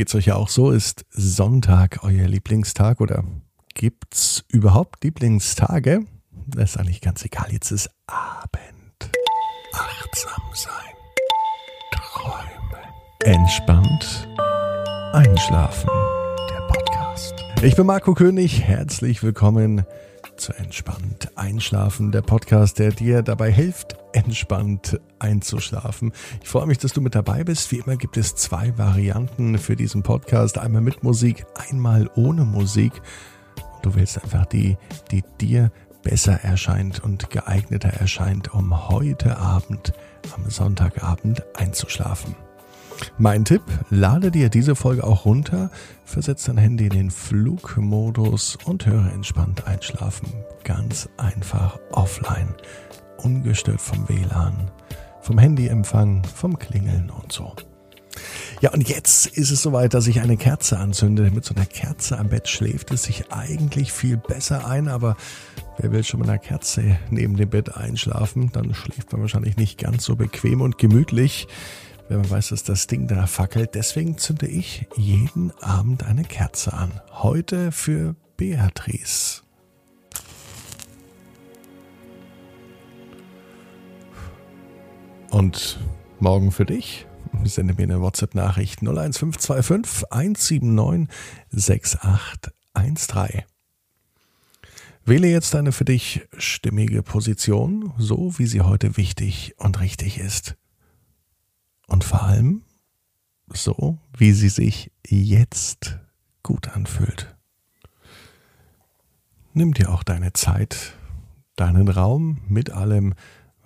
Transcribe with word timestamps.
Geht's 0.00 0.14
euch 0.14 0.24
ja 0.24 0.36
auch 0.36 0.48
so? 0.48 0.70
Ist 0.70 1.04
Sonntag 1.10 1.98
euer 2.04 2.26
Lieblingstag 2.26 3.02
oder 3.02 3.22
gibt's 3.74 4.46
überhaupt 4.48 5.04
Lieblingstage? 5.04 6.06
Das 6.46 6.70
ist 6.70 6.76
eigentlich 6.78 7.02
ganz 7.02 7.22
egal. 7.22 7.48
Jetzt 7.50 7.70
ist 7.70 7.90
Abend. 8.06 9.10
Achtsam 9.74 10.42
sein. 10.54 10.72
Träumen. 11.92 12.82
Entspannt. 13.24 14.26
Einschlafen. 15.12 15.90
Der 16.48 16.66
Podcast. 16.66 17.34
Ich 17.62 17.76
bin 17.76 17.84
Marco 17.84 18.14
König. 18.14 18.62
Herzlich 18.62 19.22
willkommen 19.22 19.84
zu 20.38 20.54
Entspannt 20.54 21.28
Einschlafen, 21.36 22.10
der 22.10 22.22
Podcast, 22.22 22.78
der 22.78 22.92
dir 22.92 23.20
dabei 23.20 23.52
hilft, 23.52 23.96
entspannt 24.14 24.98
einzuschlafen. 25.20 26.12
Ich 26.42 26.48
freue 26.48 26.66
mich, 26.66 26.78
dass 26.78 26.92
du 26.92 27.00
mit 27.00 27.14
dabei 27.14 27.44
bist. 27.44 27.70
Wie 27.72 27.78
immer 27.78 27.96
gibt 27.96 28.16
es 28.16 28.34
zwei 28.34 28.76
Varianten 28.76 29.58
für 29.58 29.76
diesen 29.76 30.02
Podcast. 30.02 30.58
Einmal 30.58 30.82
mit 30.82 31.02
Musik, 31.02 31.46
einmal 31.68 32.10
ohne 32.16 32.44
Musik. 32.44 33.00
Du 33.82 33.94
wählst 33.94 34.22
einfach 34.22 34.46
die, 34.46 34.76
die 35.10 35.22
dir 35.40 35.70
besser 36.02 36.40
erscheint 36.42 37.02
und 37.02 37.30
geeigneter 37.30 37.90
erscheint, 37.90 38.54
um 38.54 38.88
heute 38.88 39.36
Abend, 39.38 39.92
am 40.34 40.48
Sonntagabend 40.50 41.42
einzuschlafen. 41.56 42.34
Mein 43.18 43.44
Tipp, 43.44 43.62
lade 43.88 44.30
dir 44.30 44.48
diese 44.48 44.76
Folge 44.76 45.04
auch 45.04 45.24
runter, 45.24 45.70
versetz 46.04 46.44
dein 46.44 46.58
Handy 46.58 46.84
in 46.84 46.90
den 46.90 47.10
Flugmodus 47.10 48.58
und 48.64 48.86
höre 48.86 49.12
entspannt 49.12 49.66
einschlafen. 49.66 50.28
Ganz 50.64 51.08
einfach 51.16 51.78
offline, 51.92 52.54
ungestört 53.18 53.80
vom 53.80 54.08
WLAN, 54.08 54.70
vom 55.30 55.38
Handyempfang, 55.38 56.24
vom 56.24 56.58
Klingeln 56.58 57.08
und 57.08 57.30
so. 57.30 57.54
Ja, 58.60 58.72
und 58.72 58.88
jetzt 58.88 59.26
ist 59.26 59.52
es 59.52 59.62
soweit, 59.62 59.94
dass 59.94 60.08
ich 60.08 60.20
eine 60.20 60.36
Kerze 60.36 60.76
anzünde. 60.76 61.30
Mit 61.30 61.44
so 61.44 61.54
einer 61.54 61.66
Kerze 61.66 62.18
am 62.18 62.30
Bett 62.30 62.48
schläft 62.48 62.90
es 62.90 63.04
sich 63.04 63.30
eigentlich 63.30 63.92
viel 63.92 64.16
besser 64.16 64.66
ein, 64.66 64.88
aber 64.88 65.16
wer 65.78 65.92
will 65.92 66.02
schon 66.02 66.18
mit 66.18 66.28
einer 66.28 66.40
Kerze 66.40 66.98
neben 67.10 67.36
dem 67.36 67.48
Bett 67.48 67.76
einschlafen? 67.76 68.50
Dann 68.52 68.74
schläft 68.74 69.12
man 69.12 69.20
wahrscheinlich 69.20 69.56
nicht 69.56 69.78
ganz 69.78 70.02
so 70.02 70.16
bequem 70.16 70.62
und 70.62 70.78
gemütlich 70.78 71.46
wenn 72.08 72.22
man 72.22 72.30
weiß, 72.30 72.48
dass 72.48 72.64
das 72.64 72.88
Ding 72.88 73.06
da 73.06 73.28
fackelt. 73.28 73.76
Deswegen 73.76 74.18
zünde 74.18 74.48
ich 74.48 74.88
jeden 74.96 75.52
Abend 75.60 76.02
eine 76.02 76.24
Kerze 76.24 76.72
an. 76.72 76.90
Heute 77.12 77.70
für 77.70 78.16
Beatrice. 78.36 79.42
Und 85.30 85.78
morgen 86.18 86.50
für 86.50 86.66
dich. 86.66 87.06
Sende 87.44 87.74
mir 87.74 87.84
eine 87.84 88.00
WhatsApp-Nachricht 88.00 88.82
01525 88.82 90.10
179 90.10 91.08
6813. 91.50 93.44
Wähle 95.04 95.28
jetzt 95.28 95.54
eine 95.54 95.70
für 95.70 95.84
dich 95.84 96.26
stimmige 96.36 97.04
Position, 97.04 97.92
so 97.96 98.38
wie 98.38 98.46
sie 98.46 98.60
heute 98.60 98.96
wichtig 98.96 99.54
und 99.56 99.80
richtig 99.80 100.18
ist. 100.18 100.56
Und 101.86 102.02
vor 102.02 102.24
allem 102.24 102.62
so, 103.52 103.98
wie 104.16 104.32
sie 104.32 104.48
sich 104.48 104.90
jetzt 105.08 105.98
gut 106.42 106.68
anfühlt. 106.68 107.36
Nimm 109.52 109.74
dir 109.74 109.92
auch 109.92 110.02
deine 110.02 110.32
Zeit, 110.32 110.94
deinen 111.56 111.88
Raum 111.88 112.42
mit 112.48 112.70
allem, 112.70 113.14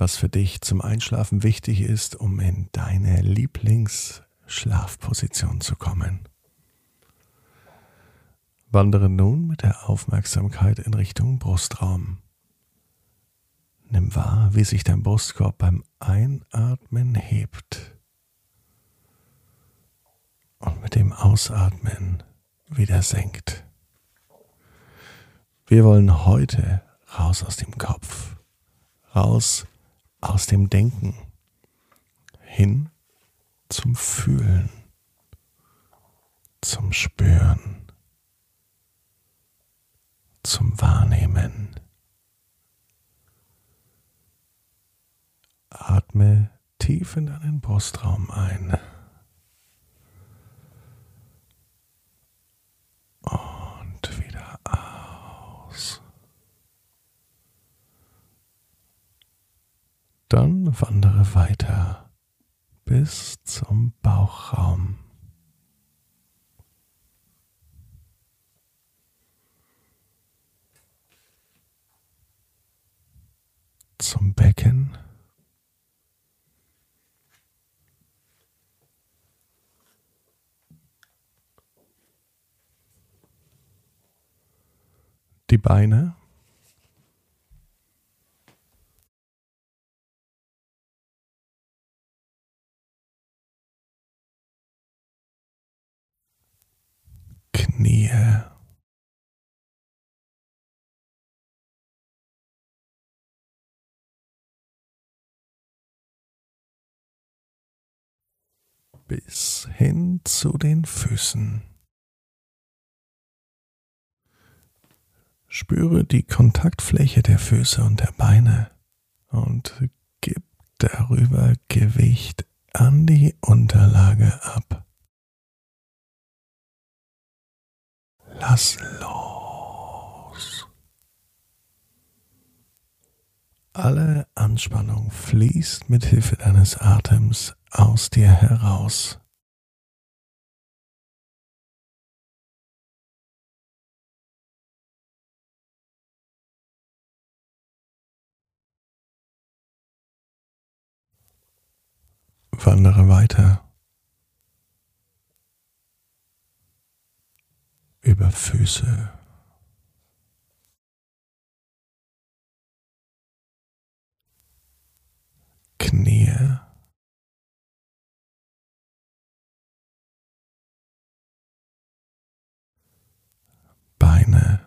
was 0.04 0.16
für 0.18 0.28
dich 0.28 0.60
zum 0.60 0.82
Einschlafen 0.82 1.42
wichtig 1.42 1.80
ist, 1.80 2.14
um 2.14 2.38
in 2.38 2.68
deine 2.72 3.22
Lieblingsschlafposition 3.22 5.62
zu 5.62 5.76
kommen. 5.76 6.28
Wandere 8.70 9.08
nun 9.08 9.46
mit 9.46 9.62
der 9.62 9.88
Aufmerksamkeit 9.88 10.78
in 10.78 10.92
Richtung 10.92 11.38
Brustraum. 11.38 12.18
Nimm 13.88 14.14
wahr, 14.14 14.50
wie 14.52 14.64
sich 14.64 14.84
dein 14.84 15.02
Brustkorb 15.02 15.56
beim 15.56 15.82
Einatmen 16.00 17.14
hebt 17.14 17.96
und 20.58 20.82
mit 20.82 20.96
dem 20.96 21.14
Ausatmen 21.14 22.22
wieder 22.68 23.00
senkt. 23.00 23.64
Wir 25.66 25.82
wollen 25.82 26.26
heute 26.26 26.82
raus 27.18 27.42
aus 27.42 27.56
dem 27.56 27.78
Kopf, 27.78 28.36
raus 29.16 29.66
aus 30.24 30.46
dem 30.46 30.70
Denken, 30.70 31.14
hin 32.40 32.88
zum 33.68 33.94
Fühlen, 33.94 34.70
zum 36.60 36.92
Spüren, 36.92 37.86
zum 40.42 40.80
Wahrnehmen. 40.80 41.78
Atme 45.70 46.50
tief 46.78 47.16
in 47.16 47.26
deinen 47.26 47.60
Brustraum 47.60 48.30
ein. 48.30 48.78
Dann 60.34 60.66
wandere 60.80 61.32
weiter 61.36 62.10
bis 62.84 63.36
zum 63.44 63.92
Bauchraum. 64.02 64.98
Zum 73.98 74.34
Becken. 74.34 74.98
Die 85.50 85.58
Beine. 85.58 86.16
Knie. 97.76 98.08
Bis 109.08 109.68
hin 109.74 110.20
zu 110.24 110.56
den 110.56 110.84
Füßen. 110.84 111.62
Spüre 115.48 116.04
die 116.04 116.22
Kontaktfläche 116.22 117.22
der 117.22 117.38
Füße 117.38 117.82
und 117.82 118.00
der 118.00 118.12
Beine 118.16 118.70
und 119.28 119.88
gib 120.20 120.42
darüber 120.78 121.52
Gewicht 121.68 122.46
an 122.72 123.06
die 123.06 123.36
Unterlage 123.40 124.42
ab. 124.44 124.83
Lass 128.54 128.78
los. 129.00 130.68
Alle 133.72 134.28
Anspannung 134.36 135.10
fließt 135.10 135.90
mit 135.90 136.04
Hilfe 136.04 136.36
deines 136.36 136.76
Atems 136.76 137.56
aus 137.72 138.10
dir 138.10 138.30
heraus. 138.30 139.18
Wandere 152.52 153.08
weiter 153.08 153.63
über 158.04 158.30
Füße. 158.30 159.10
Knie. 165.78 166.58
Beine. 173.98 174.60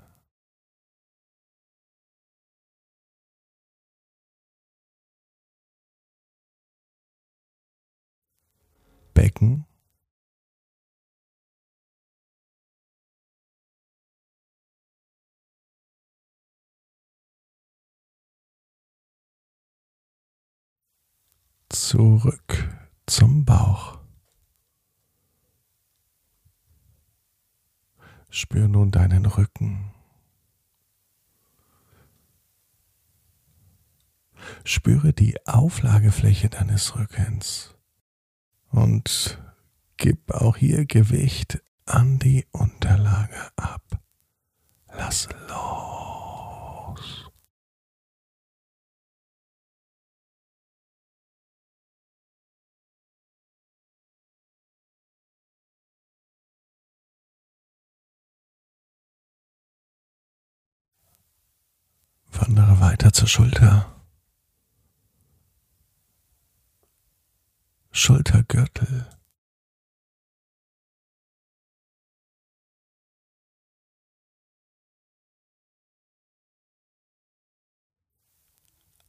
Becken. 9.13 9.66
Zurück 21.88 22.68
zum 23.06 23.45
Bauch. 23.45 23.98
Spür 28.30 28.68
nun 28.68 28.92
deinen 28.92 29.25
Rücken. 29.25 29.94
Spüre 34.66 35.13
die 35.13 35.38
Auflagefläche 35.48 36.50
deines 36.50 36.98
Rückens 36.98 37.74
und 38.69 39.42
gib 39.95 40.31
auch 40.31 40.57
hier 40.57 40.86
Gewicht 40.86 41.62
an 41.86 42.19
die 42.19 42.45
Unterlage 42.51 43.39
ab. 43.56 43.81
Lass 44.89 45.30
los. 45.48 46.17
Wandere 62.39 62.80
weiter 62.80 63.12
zur 63.12 63.28
Schulter. 63.28 63.92
Schultergürtel. 67.92 69.10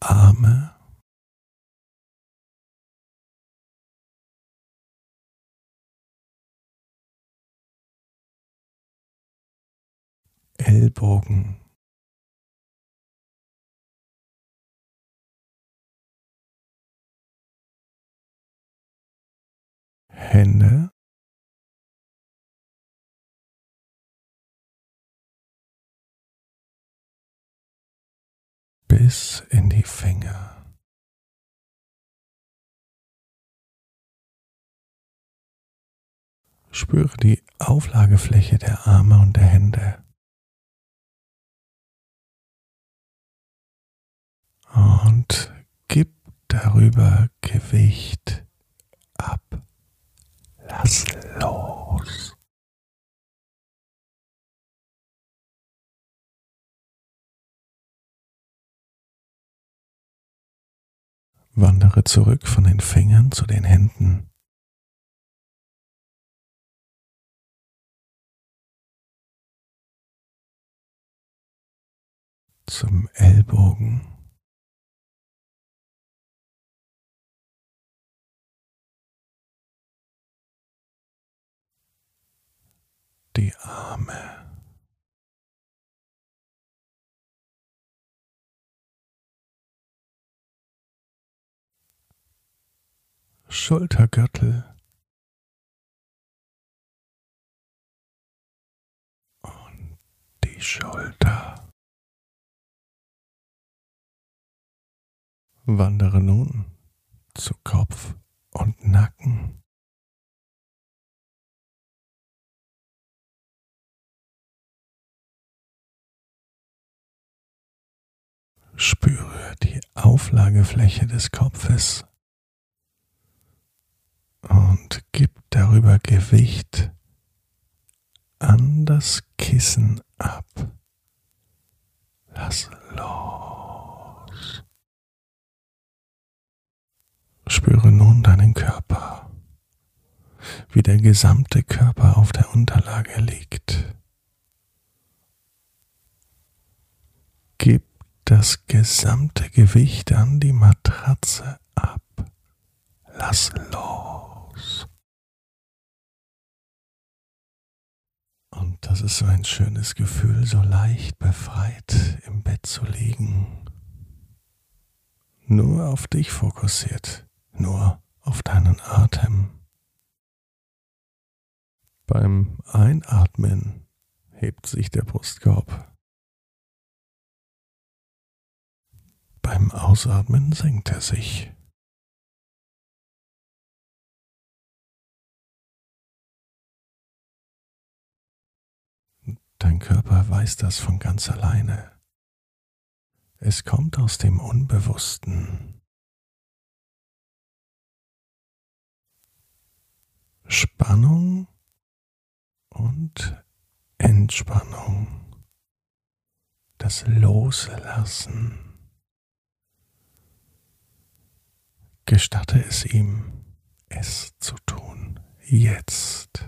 Arme. 0.00 0.75
Ellbogen. 10.56 11.67
Bis 29.08 29.43
in 29.49 29.70
die 29.70 29.84
Finger. 29.84 30.62
Spüre 36.70 37.16
die 37.16 37.43
Auflagefläche 37.58 38.58
der 38.58 38.87
Arme 38.87 39.19
und 39.19 39.34
der 39.34 39.44
Hände. 39.44 40.05
Und 44.75 45.54
gib 45.88 46.14
darüber 46.49 47.31
Gewicht 47.40 48.44
ab. 49.14 49.40
Lass 50.66 51.06
los. 51.40 52.38
Wandere 61.60 62.05
zurück 62.05 62.46
von 62.46 62.62
den 62.62 62.78
Fingern 62.78 63.32
zu 63.32 63.44
den 63.44 63.64
Händen. 63.64 64.31
Zum 72.66 73.08
Ellbogen. 73.14 74.06
Die 83.37 83.52
Arme. 83.56 84.47
Schultergürtel 93.50 94.62
und 99.40 99.98
die 100.44 100.60
Schulter. 100.60 101.70
Wandere 105.64 106.20
nun 106.20 106.66
zu 107.34 107.54
Kopf 107.64 108.14
und 108.52 108.86
Nacken. 108.86 109.62
Spüre 118.76 119.56
die 119.62 119.80
Auflagefläche 119.94 121.06
des 121.06 121.30
Kopfes 121.30 122.04
und 124.48 125.04
gib 125.12 125.30
darüber 125.50 125.98
Gewicht 125.98 126.90
an 128.38 128.84
das 128.86 129.22
Kissen 129.36 130.00
ab. 130.18 130.44
Lass 132.34 132.70
los. 132.94 134.64
Spüre 137.46 137.90
nun 137.90 138.22
deinen 138.22 138.54
Körper, 138.54 139.30
wie 140.70 140.82
der 140.82 140.98
gesamte 140.98 141.62
Körper 141.62 142.16
auf 142.18 142.32
der 142.32 142.52
Unterlage 142.54 143.20
liegt. 143.20 143.94
Gib 147.58 147.84
das 148.25 148.66
gesamte 148.66 149.49
Gewicht 149.50 150.12
an 150.12 150.38
die 150.38 150.52
Matratze 150.52 151.58
ab. 151.75 152.02
Lass 153.16 153.52
los. 153.73 154.27
Und 158.50 158.78
das 158.80 159.02
ist 159.02 159.18
so 159.18 159.26
ein 159.26 159.44
schönes 159.44 159.94
Gefühl, 159.94 160.44
so 160.46 160.62
leicht 160.62 161.18
befreit 161.18 162.20
im 162.26 162.42
Bett 162.42 162.66
zu 162.66 162.84
liegen. 162.84 163.64
Nur 165.46 165.88
auf 165.88 166.06
dich 166.06 166.30
fokussiert, 166.30 167.26
nur 167.52 168.02
auf 168.20 168.42
deinen 168.42 168.80
Atem. 168.80 169.50
Beim 172.06 172.58
Einatmen 172.64 173.86
hebt 174.32 174.66
sich 174.66 174.90
der 174.90 175.02
Brustkorb. 175.02 175.94
Beim 179.42 179.70
Ausatmen 179.70 180.52
senkt 180.52 180.90
er 180.90 181.00
sich. 181.00 181.52
Dein 189.58 189.80
Körper 189.80 190.28
weiß 190.28 190.56
das 190.56 190.78
von 190.78 190.98
ganz 190.98 191.28
alleine. 191.28 191.92
Es 193.40 193.64
kommt 193.64 193.98
aus 193.98 194.18
dem 194.18 194.40
Unbewussten. 194.40 195.80
Spannung 200.46 201.48
und 202.70 203.44
Entspannung. 203.98 205.36
Das 206.78 207.04
Loslassen. 207.06 208.58
Gestatte 212.06 212.64
es 212.64 212.86
ihm, 212.86 213.44
es 213.88 214.38
zu 214.38 214.54
tun. 214.64 215.20
Jetzt. 215.42 216.46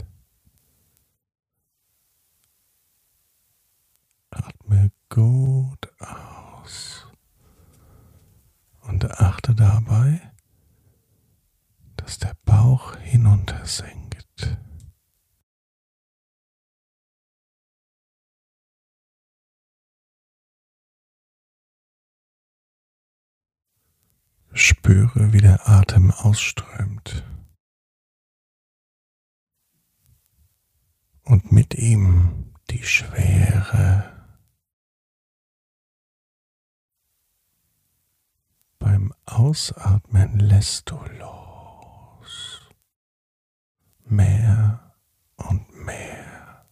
Atme 4.30 4.92
gut 5.08 5.88
aus 5.98 7.06
und 8.82 9.04
achte 9.20 9.54
dabei, 9.54 10.20
dass 11.96 12.18
der 12.18 12.36
Bauch 12.44 12.96
hinuntersenkt. 12.96 14.10
Spüre, 24.52 25.32
wie 25.32 25.40
der 25.40 25.68
Atem 25.68 26.10
ausströmt. 26.10 27.24
Und 31.22 31.52
mit 31.52 31.74
ihm 31.74 32.52
die 32.70 32.82
Schwere. 32.82 34.09
Beim 38.90 39.14
Ausatmen 39.24 40.40
lässt 40.40 40.90
du 40.90 40.96
los. 41.20 42.60
Mehr 44.04 44.96
und 45.36 45.86
mehr. 45.86 46.66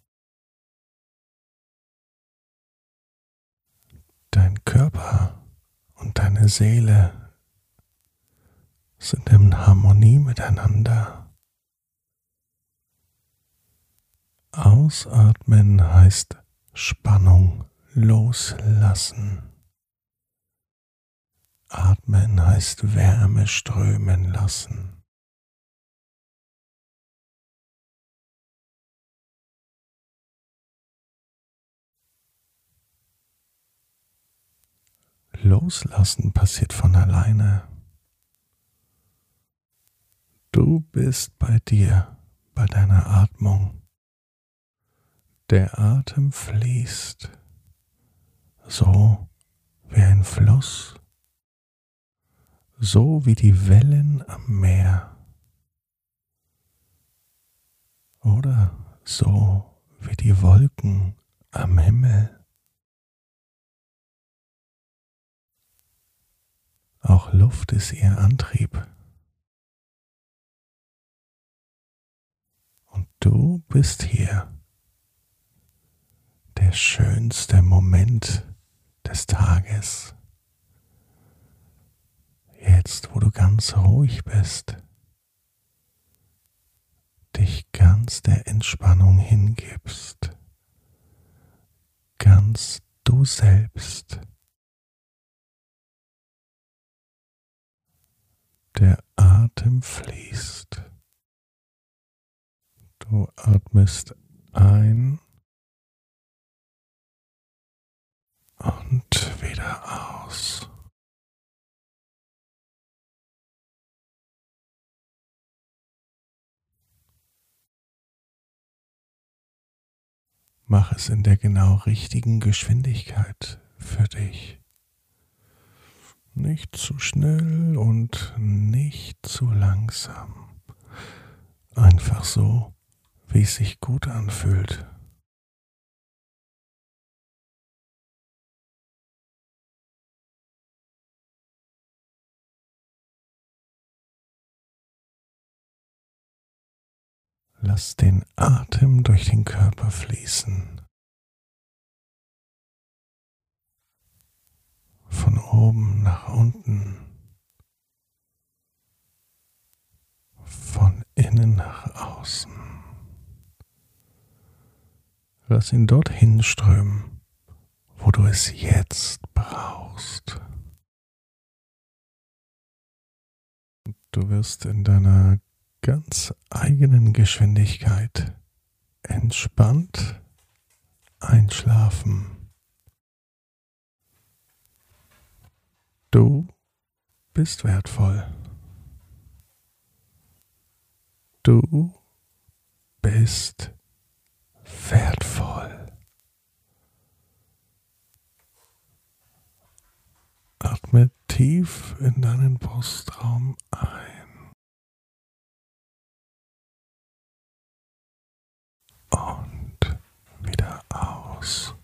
Dein 4.33 4.65
Körper 4.65 5.45
und 5.95 6.19
deine 6.19 6.49
Seele 6.49 7.31
sind 8.99 9.29
in 9.29 9.57
Harmonie 9.57 10.19
miteinander. 10.19 11.33
Ausatmen 14.51 15.81
heißt 15.81 16.37
Spannung 16.75 17.65
loslassen. 17.93 19.48
Atmen 21.69 22.45
heißt 22.45 22.95
Wärme 22.95 23.47
strömen 23.47 24.25
lassen. 24.25 25.03
Loslassen 35.43 36.33
passiert 36.33 36.73
von 36.73 36.97
alleine. 36.97 37.69
Du 40.51 40.81
bist 40.81 41.39
bei 41.39 41.59
dir, 41.61 42.17
bei 42.55 42.67
deiner 42.67 43.07
Atmung. 43.07 43.83
Der 45.51 45.79
Atem 45.79 46.33
fließt, 46.33 47.31
so 48.67 49.29
wie 49.91 50.03
ein 50.03 50.25
Fluss 50.25 50.98
so 52.81 53.27
wie 53.27 53.35
die 53.35 53.69
Wellen 53.69 54.23
am 54.29 54.61
Meer 54.61 55.17
oder 58.21 58.77
so 59.05 59.65
wie 60.01 60.15
die 60.15 60.41
Wolken 60.43 61.17
am 61.51 61.79
Himmel. 61.79 62.35
Auch 67.01 67.33
Luft 67.33 67.73
ist 67.73 67.93
ihr 67.93 68.17
Antrieb. 68.19 68.87
Und 72.87 73.09
du 73.21 73.63
bist 73.69 74.03
hier. 74.03 74.53
Der 76.57 76.73
schönste 76.73 77.63
Moment 77.63 78.47
des 79.05 79.27
Tages 79.27 80.15
jetzt, 82.61 83.15
wo 83.15 83.21
du 83.21 83.31
ganz 83.59 83.77
ruhig 83.77 84.23
bist, 84.23 84.77
dich 87.35 87.73
ganz 87.73 88.23
der 88.23 88.47
Entspannung 88.47 89.19
hingibst, 89.19 90.31
ganz 92.19 92.83
du 93.03 93.25
selbst. 93.25 94.21
Der 98.79 99.03
Atem 99.17 99.83
fließt. 99.83 100.81
Du 103.01 103.27
atmest 103.35 104.15
ein 104.53 105.19
und 108.59 109.43
wieder 109.43 110.23
aus. 110.23 110.68
Mach 120.71 120.93
es 120.93 121.09
in 121.09 121.23
der 121.23 121.39
genau 121.39 121.77
richtigen 121.77 122.41
Geschwindigkeit 122.41 123.59
für 123.79 124.05
dich. 124.05 124.61
Nicht 126.35 126.77
zu 126.77 126.99
schnell 126.99 127.79
und 127.79 128.35
nicht 128.37 129.25
zu 129.25 129.51
langsam. 129.51 130.51
Einfach 131.75 132.23
so, 132.23 132.75
wie 133.29 133.43
es 133.45 133.55
sich 133.55 133.81
gut 133.81 134.09
anfühlt. 134.09 134.85
Lass 147.61 147.97
den 147.97 148.25
Atem 148.37 149.03
durch 149.03 149.31
den 149.31 149.45
Körper 149.45 149.91
fließen. 149.91 150.81
Von 155.09 155.39
oben 155.39 156.03
nach 156.05 156.29
unten. 156.29 156.97
Von 160.45 161.03
innen 161.17 161.57
nach 161.57 161.95
außen. 161.97 162.53
Lass 165.49 165.73
ihn 165.73 165.89
dorthin 165.89 166.43
strömen, 166.43 167.21
wo 167.97 168.13
du 168.13 168.25
es 168.27 168.53
jetzt 168.53 169.21
brauchst. 169.35 170.41
Du 174.13 174.29
wirst 174.29 174.65
in 174.65 174.85
deiner 174.85 175.39
ganz 175.89 176.35
eigenen 176.51 177.15
Geschwindigkeit 177.15 178.37
entspannt 179.05 180.21
einschlafen. 181.19 182.51
Du 186.11 186.47
bist 187.33 187.65
wertvoll. 187.65 188.23
Du 191.43 191.95
bist 193.01 193.73
wertvoll. 194.91 195.87
Atme 200.59 201.11
tief 201.29 201.97
in 202.01 202.21
deinen 202.21 202.59
Brustraum 202.59 203.57
ein. 203.71 204.18
house. 211.39 211.78